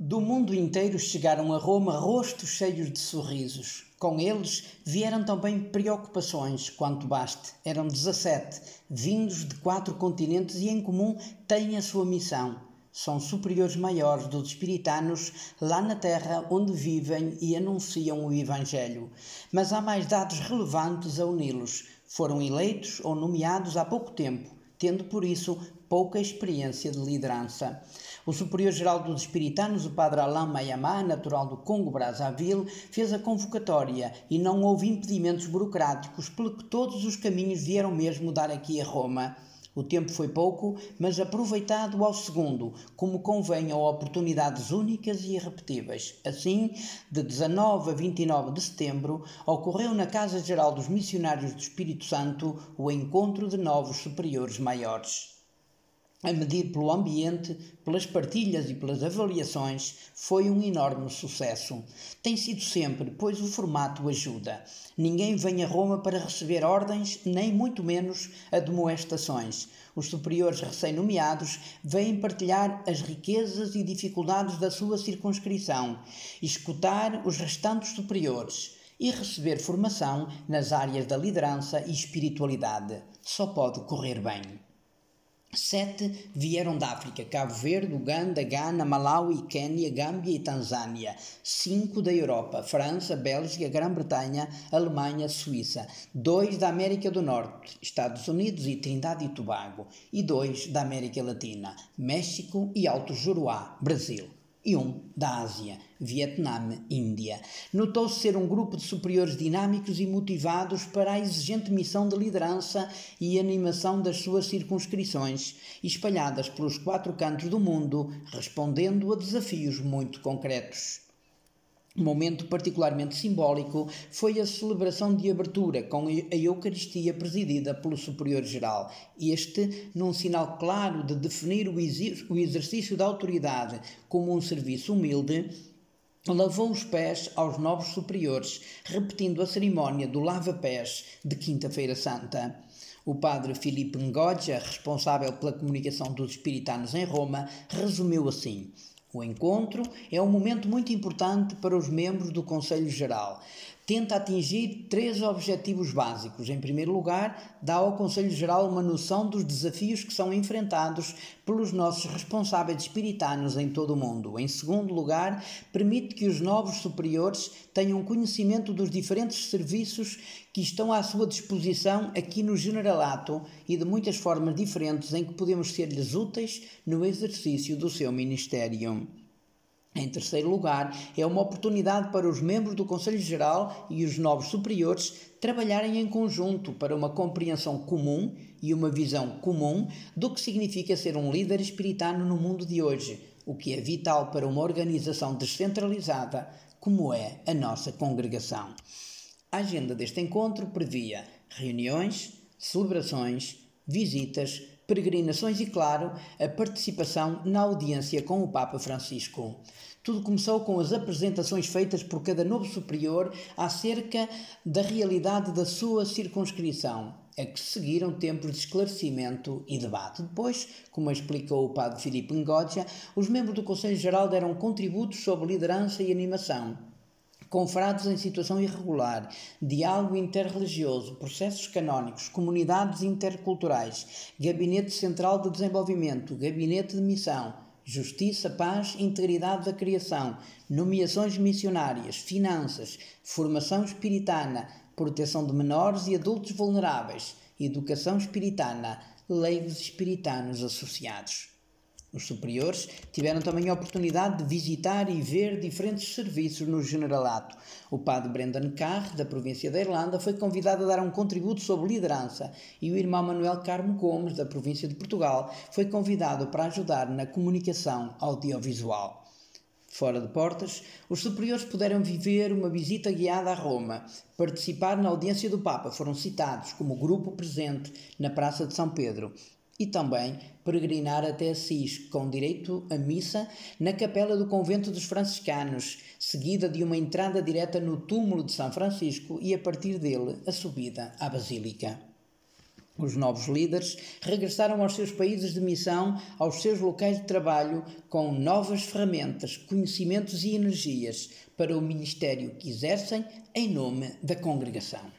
Do 0.00 0.20
mundo 0.20 0.54
inteiro 0.54 0.96
chegaram 0.96 1.52
a 1.52 1.58
Roma 1.58 1.98
rostos 1.98 2.50
cheios 2.50 2.92
de 2.92 3.00
sorrisos. 3.00 3.84
Com 3.98 4.20
eles 4.20 4.78
vieram 4.84 5.24
também 5.24 5.58
preocupações, 5.58 6.70
quanto 6.70 7.08
baste. 7.08 7.52
Eram 7.64 7.88
dezessete, 7.88 8.60
vindos 8.88 9.44
de 9.44 9.56
quatro 9.56 9.94
continentes 9.94 10.54
e 10.58 10.68
em 10.68 10.80
comum 10.80 11.18
têm 11.48 11.76
a 11.76 11.82
sua 11.82 12.04
missão. 12.04 12.60
São 12.92 13.18
superiores 13.18 13.74
maiores 13.74 14.28
dos 14.28 14.50
espiritanos 14.50 15.32
lá 15.60 15.82
na 15.82 15.96
terra 15.96 16.46
onde 16.48 16.72
vivem 16.72 17.36
e 17.40 17.56
anunciam 17.56 18.24
o 18.24 18.32
Evangelho. 18.32 19.10
Mas 19.50 19.72
há 19.72 19.80
mais 19.80 20.06
dados 20.06 20.38
relevantes 20.38 21.18
a 21.18 21.26
uni-los. 21.26 21.86
Foram 22.06 22.40
eleitos 22.40 23.00
ou 23.02 23.16
nomeados 23.16 23.76
há 23.76 23.84
pouco 23.84 24.12
tempo, 24.12 24.48
tendo 24.78 25.04
por 25.04 25.24
isso 25.24 25.58
pouca 25.88 26.20
experiência 26.20 26.90
de 26.90 26.98
liderança. 26.98 27.82
O 28.26 28.32
superior-geral 28.32 29.02
dos 29.02 29.22
espiritanos, 29.22 29.86
o 29.86 29.90
padre 29.90 30.20
Alain 30.20 30.46
Mayamá, 30.46 31.02
natural 31.02 31.46
do 31.46 31.56
Congo 31.56 31.90
Brazzaville, 31.90 32.66
fez 32.66 33.12
a 33.12 33.18
convocatória 33.18 34.12
e 34.28 34.38
não 34.38 34.62
houve 34.62 34.86
impedimentos 34.86 35.46
burocráticos 35.46 36.28
pelo 36.28 36.56
que 36.56 36.64
todos 36.64 37.04
os 37.04 37.16
caminhos 37.16 37.62
vieram 37.62 37.90
mesmo 37.90 38.30
dar 38.30 38.50
aqui 38.50 38.80
a 38.80 38.84
Roma. 38.84 39.34
O 39.78 39.84
tempo 39.84 40.10
foi 40.10 40.26
pouco, 40.26 40.74
mas 40.98 41.20
aproveitado 41.20 42.04
ao 42.04 42.12
segundo, 42.12 42.74
como 42.96 43.20
convém 43.20 43.70
a 43.70 43.76
oportunidades 43.76 44.72
únicas 44.72 45.22
e 45.22 45.36
irrepetíveis. 45.36 46.16
Assim, 46.26 46.74
de 47.08 47.22
19 47.22 47.92
a 47.92 47.94
29 47.94 48.50
de 48.54 48.60
setembro, 48.60 49.24
ocorreu 49.46 49.94
na 49.94 50.06
Casa 50.06 50.40
Geral 50.40 50.72
dos 50.72 50.88
Missionários 50.88 51.52
do 51.52 51.60
Espírito 51.60 52.04
Santo 52.04 52.60
o 52.76 52.90
encontro 52.90 53.46
de 53.46 53.56
novos 53.56 53.98
superiores 53.98 54.58
maiores 54.58 55.37
a 56.20 56.32
medir 56.32 56.72
pelo 56.72 56.90
ambiente, 56.90 57.54
pelas 57.84 58.04
partilhas 58.04 58.68
e 58.68 58.74
pelas 58.74 59.04
avaliações, 59.04 59.94
foi 60.14 60.50
um 60.50 60.60
enorme 60.60 61.08
sucesso. 61.08 61.84
Tem 62.20 62.36
sido 62.36 62.60
sempre, 62.60 63.12
pois 63.12 63.40
o 63.40 63.46
formato 63.46 64.08
ajuda. 64.08 64.64
Ninguém 64.96 65.36
vem 65.36 65.62
a 65.62 65.66
Roma 65.68 65.98
para 66.02 66.18
receber 66.18 66.64
ordens, 66.64 67.20
nem 67.24 67.52
muito 67.52 67.84
menos 67.84 68.30
admoestações. 68.50 69.68
Os 69.94 70.06
superiores 70.06 70.60
recém-nomeados 70.60 71.60
vêm 71.84 72.20
partilhar 72.20 72.82
as 72.84 73.00
riquezas 73.00 73.76
e 73.76 73.84
dificuldades 73.84 74.58
da 74.58 74.72
sua 74.72 74.98
circunscrição, 74.98 76.00
escutar 76.42 77.24
os 77.24 77.36
restantes 77.36 77.90
superiores 77.94 78.72
e 78.98 79.12
receber 79.12 79.60
formação 79.60 80.28
nas 80.48 80.72
áreas 80.72 81.06
da 81.06 81.16
liderança 81.16 81.80
e 81.86 81.92
espiritualidade. 81.92 83.00
Só 83.22 83.46
pode 83.46 83.80
correr 83.82 84.20
bem. 84.20 84.67
Sete 85.58 86.30
vieram 86.34 86.78
da 86.78 86.92
África: 86.92 87.24
Cabo 87.24 87.52
Verde, 87.52 87.92
Uganda, 87.92 88.42
Ghana, 88.44 88.84
Malawi, 88.84 89.42
Quênia, 89.48 89.90
Gâmbia 89.90 90.36
e 90.36 90.38
Tanzânia. 90.38 91.16
Cinco 91.42 92.00
da 92.00 92.12
Europa: 92.12 92.62
França, 92.62 93.16
Bélgica, 93.16 93.68
Grã-Bretanha, 93.68 94.48
Alemanha, 94.70 95.28
Suíça. 95.28 95.86
Dois 96.14 96.58
da 96.58 96.68
América 96.68 97.10
do 97.10 97.20
Norte: 97.20 97.76
Estados 97.82 98.28
Unidos 98.28 98.66
e 98.66 98.76
Trindade 98.76 99.24
e 99.24 99.30
Tobago. 99.30 99.88
E 100.12 100.22
dois 100.22 100.68
da 100.68 100.82
América 100.82 101.22
Latina: 101.22 101.74
México 101.98 102.70
e 102.74 102.86
Alto 102.86 103.12
Juruá, 103.12 103.76
Brasil 103.82 104.37
e 104.68 104.76
um 104.76 105.00
da 105.16 105.38
Ásia, 105.38 105.78
Vietnã, 105.98 106.84
Índia. 106.90 107.40
Notou-se 107.72 108.20
ser 108.20 108.36
um 108.36 108.46
grupo 108.46 108.76
de 108.76 108.82
superiores 108.82 109.34
dinâmicos 109.34 109.98
e 109.98 110.06
motivados 110.06 110.84
para 110.84 111.12
a 111.12 111.18
exigente 111.18 111.72
missão 111.72 112.06
de 112.06 112.14
liderança 112.16 112.86
e 113.18 113.40
animação 113.40 114.02
das 114.02 114.18
suas 114.18 114.44
circunscrições, 114.44 115.56
espalhadas 115.82 116.50
pelos 116.50 116.76
quatro 116.76 117.14
cantos 117.14 117.48
do 117.48 117.58
mundo, 117.58 118.12
respondendo 118.26 119.10
a 119.10 119.16
desafios 119.16 119.80
muito 119.80 120.20
concretos. 120.20 121.07
Momento 121.98 122.46
particularmente 122.46 123.16
simbólico 123.16 123.88
foi 124.08 124.38
a 124.38 124.46
celebração 124.46 125.16
de 125.16 125.28
abertura 125.28 125.82
com 125.82 126.06
a 126.06 126.36
Eucaristia 126.36 127.12
presidida 127.12 127.74
pelo 127.74 127.96
Superior-Geral. 127.96 128.92
Este, 129.20 129.90
num 129.96 130.12
sinal 130.12 130.58
claro 130.58 131.04
de 131.04 131.16
definir 131.16 131.68
o 131.68 132.38
exercício 132.38 132.96
da 132.96 133.04
autoridade 133.04 133.80
como 134.08 134.32
um 134.32 134.40
serviço 134.40 134.92
humilde, 134.92 135.50
lavou 136.28 136.70
os 136.70 136.84
pés 136.84 137.30
aos 137.34 137.58
novos 137.58 137.88
superiores, 137.88 138.60
repetindo 138.84 139.42
a 139.42 139.46
cerimónia 139.46 140.06
do 140.06 140.20
lava-pés 140.20 141.04
de 141.24 141.34
Quinta-feira 141.34 141.96
Santa. 141.96 142.60
O 143.04 143.16
padre 143.16 143.56
Filipe 143.56 143.98
Ngoja, 143.98 144.60
responsável 144.60 145.32
pela 145.32 145.52
comunicação 145.52 146.12
dos 146.12 146.32
espiritanos 146.32 146.94
em 146.94 147.04
Roma, 147.04 147.48
resumiu 147.68 148.28
assim: 148.28 148.72
o 149.12 149.24
encontro 149.24 149.82
é 150.12 150.20
um 150.20 150.28
momento 150.28 150.68
muito 150.68 150.92
importante 150.92 151.54
para 151.56 151.76
os 151.76 151.88
membros 151.88 152.30
do 152.30 152.42
Conselho 152.42 152.90
Geral. 152.90 153.42
Tenta 153.88 154.16
atingir 154.16 154.86
três 154.90 155.22
objetivos 155.22 155.94
básicos. 155.94 156.50
Em 156.50 156.60
primeiro 156.60 156.92
lugar, 156.92 157.58
dá 157.62 157.76
ao 157.76 157.96
Conselho 157.96 158.28
Geral 158.28 158.68
uma 158.68 158.82
noção 158.82 159.26
dos 159.26 159.42
desafios 159.42 160.04
que 160.04 160.12
são 160.12 160.30
enfrentados 160.30 161.14
pelos 161.46 161.72
nossos 161.72 162.04
responsáveis 162.04 162.82
espiritanos 162.82 163.56
em 163.56 163.70
todo 163.70 163.94
o 163.94 163.96
mundo. 163.96 164.38
Em 164.38 164.46
segundo 164.46 164.92
lugar, 164.92 165.42
permite 165.72 166.14
que 166.14 166.26
os 166.26 166.38
novos 166.38 166.82
superiores 166.82 167.50
tenham 167.72 168.04
conhecimento 168.04 168.74
dos 168.74 168.90
diferentes 168.90 169.48
serviços 169.48 170.18
que 170.52 170.60
estão 170.60 170.92
à 170.92 171.02
sua 171.02 171.26
disposição 171.26 172.12
aqui 172.14 172.42
no 172.42 172.58
Generalato 172.58 173.40
e 173.66 173.74
de 173.74 173.86
muitas 173.86 174.16
formas 174.16 174.54
diferentes 174.54 175.14
em 175.14 175.24
que 175.24 175.32
podemos 175.32 175.72
ser-lhes 175.72 176.14
úteis 176.14 176.60
no 176.84 177.06
exercício 177.06 177.74
do 177.74 177.88
seu 177.88 178.12
ministério. 178.12 179.08
Em 179.94 180.08
terceiro 180.08 180.48
lugar, 180.48 180.96
é 181.16 181.26
uma 181.26 181.40
oportunidade 181.40 182.12
para 182.12 182.28
os 182.28 182.40
membros 182.40 182.76
do 182.76 182.84
Conselho 182.84 183.18
Geral 183.18 183.86
e 183.90 184.04
os 184.04 184.18
novos 184.18 184.48
superiores 184.48 185.32
trabalharem 185.40 185.98
em 185.98 186.06
conjunto 186.06 186.72
para 186.72 186.94
uma 186.94 187.10
compreensão 187.10 187.78
comum 187.78 188.34
e 188.62 188.74
uma 188.74 188.90
visão 188.90 189.38
comum 189.40 189.88
do 190.16 190.32
que 190.32 190.40
significa 190.40 190.96
ser 190.96 191.16
um 191.16 191.32
líder 191.32 191.60
espiritano 191.60 192.24
no 192.24 192.36
mundo 192.36 192.66
de 192.66 192.82
hoje, 192.82 193.20
o 193.46 193.54
que 193.54 193.72
é 193.72 193.80
vital 193.80 194.30
para 194.30 194.46
uma 194.46 194.62
organização 194.62 195.34
descentralizada 195.34 196.48
como 196.78 197.12
é 197.12 197.40
a 197.46 197.54
nossa 197.54 197.90
congregação. 197.92 198.74
A 199.50 199.58
agenda 199.58 199.94
deste 199.94 200.20
encontro 200.20 200.66
previa 200.66 201.24
reuniões, 201.48 202.34
celebrações, 202.58 203.56
visitas, 203.86 204.62
peregrinações 204.88 205.60
e, 205.60 205.66
claro, 205.66 206.12
a 206.40 206.48
participação 206.48 207.42
na 207.44 207.60
audiência 207.60 208.22
com 208.22 208.42
o 208.42 208.48
Papa 208.48 208.78
Francisco. 208.78 209.60
Tudo 210.02 210.22
começou 210.22 210.60
com 210.60 210.80
as 210.80 210.94
apresentações 210.94 211.66
feitas 211.66 212.02
por 212.02 212.22
cada 212.22 212.42
novo 212.42 212.64
superior 212.64 213.30
acerca 213.54 214.26
da 214.64 214.80
realidade 214.80 215.52
da 215.52 215.66
sua 215.66 216.06
circunscrição, 216.06 217.14
a 217.38 217.44
que 217.44 217.60
seguiram 217.60 218.18
tempos 218.18 218.50
de 218.50 218.56
esclarecimento 218.56 219.62
e 219.68 219.76
debate. 219.76 220.22
Depois, 220.22 220.66
como 220.90 221.10
explicou 221.10 221.66
o 221.66 221.74
padre 221.74 222.00
Filipe 222.00 222.32
Ngoja, 222.32 222.86
os 223.14 223.28
membros 223.28 223.54
do 223.54 223.62
Conselho 223.62 223.96
Geral 223.96 224.26
deram 224.26 224.54
contributos 224.54 225.22
sobre 225.22 225.52
liderança 225.52 226.02
e 226.02 226.10
animação 226.10 226.78
confrados 227.48 228.06
em 228.06 228.16
situação 228.16 228.60
irregular, 228.60 229.28
diálogo 229.60 230.16
interreligioso, 230.16 231.16
processos 231.16 231.66
canónicos, 231.66 232.28
comunidades 232.28 233.02
interculturais, 233.02 234.32
Gabinete 234.38 234.90
Central 234.90 235.40
de 235.40 235.50
Desenvolvimento, 235.50 236.36
Gabinete 236.36 236.94
de 236.94 237.02
Missão, 237.02 237.54
Justiça, 237.84 238.50
Paz, 238.50 238.96
Integridade 238.98 239.64
da 239.64 239.72
Criação, 239.72 240.36
nomeações 240.68 241.38
missionárias, 241.38 242.16
finanças, 242.16 242.98
formação 243.22 243.82
espiritana, 243.82 244.68
proteção 244.94 245.46
de 245.46 245.54
menores 245.54 246.06
e 246.06 246.14
adultos 246.14 246.52
vulneráveis, 246.52 247.34
educação 247.58 248.18
espiritana, 248.18 249.00
leigos 249.28 249.80
espiritanos 249.80 250.62
associados. 250.62 251.57
Os 252.10 252.26
superiores 252.26 252.88
tiveram 253.12 253.42
também 253.42 253.68
a 253.68 253.74
oportunidade 253.74 254.38
de 254.38 254.48
visitar 254.48 255.10
e 255.10 255.20
ver 255.20 255.60
diferentes 255.60 256.14
serviços 256.14 256.66
no 256.66 256.82
Generalato. 256.82 257.54
O 257.90 257.98
padre 257.98 258.30
Brendan 258.30 258.70
Carr, 258.70 259.14
da 259.14 259.26
província 259.26 259.70
da 259.70 259.78
Irlanda, 259.78 260.18
foi 260.18 260.32
convidado 260.32 260.84
a 260.84 260.86
dar 260.86 261.00
um 261.00 261.10
contributo 261.10 261.60
sobre 261.60 261.92
liderança 261.92 262.50
e 262.80 262.90
o 262.90 262.96
irmão 262.96 263.22
Manuel 263.22 263.60
Carmo 263.60 263.92
Gomes, 263.92 264.34
da 264.34 264.46
província 264.46 264.88
de 264.88 264.94
Portugal, 264.94 265.54
foi 265.70 265.84
convidado 265.84 266.46
para 266.46 266.64
ajudar 266.64 267.10
na 267.10 267.26
comunicação 267.26 268.16
audiovisual. 268.20 269.24
Fora 269.90 270.20
de 270.20 270.28
portas, 270.28 270.82
os 271.10 271.20
superiores 271.20 271.64
puderam 271.64 272.02
viver 272.02 272.52
uma 272.52 272.70
visita 272.70 273.12
guiada 273.12 273.50
a 273.50 273.54
Roma, 273.54 274.06
participar 274.36 274.96
na 274.96 275.10
audiência 275.10 275.50
do 275.50 275.58
Papa, 275.58 275.90
foram 275.90 276.14
citados 276.14 276.72
como 276.72 276.96
grupo 276.96 277.32
presente 277.32 277.92
na 278.18 278.30
Praça 278.30 278.66
de 278.66 278.74
São 278.74 278.88
Pedro 278.90 279.32
e 279.78 279.86
também 279.86 280.38
peregrinar 280.64 281.24
até 281.24 281.50
Assis, 281.50 281.98
com 282.10 282.28
direito 282.28 282.84
à 282.90 282.98
missa 282.98 283.48
na 283.78 283.92
capela 283.92 284.36
do 284.36 284.48
convento 284.48 284.90
dos 284.90 285.04
franciscanos, 285.04 285.98
seguida 286.18 286.68
de 286.68 286.82
uma 286.82 286.96
entrada 286.96 287.40
direta 287.40 287.78
no 287.80 287.96
túmulo 287.96 288.42
de 288.42 288.52
São 288.52 288.72
Francisco 288.72 289.38
e 289.40 289.54
a 289.54 289.58
partir 289.58 289.98
dele 289.98 290.36
a 290.46 290.52
subida 290.52 291.14
à 291.20 291.28
basílica. 291.28 291.98
Os 292.98 293.14
novos 293.14 293.46
líderes 293.46 293.96
regressaram 294.20 294.82
aos 294.82 294.96
seus 294.96 295.12
países 295.12 295.54
de 295.54 295.60
missão, 295.60 296.20
aos 296.36 296.60
seus 296.60 296.80
locais 296.80 297.18
de 297.18 297.26
trabalho, 297.26 297.84
com 298.10 298.32
novas 298.32 298.82
ferramentas, 298.82 299.56
conhecimentos 299.56 300.42
e 300.42 300.56
energias 300.56 301.30
para 301.56 301.78
o 301.78 301.80
ministério 301.80 302.56
que 302.56 302.68
exercem 302.68 303.24
em 303.54 303.72
nome 303.72 304.16
da 304.20 304.34
congregação. 304.34 305.17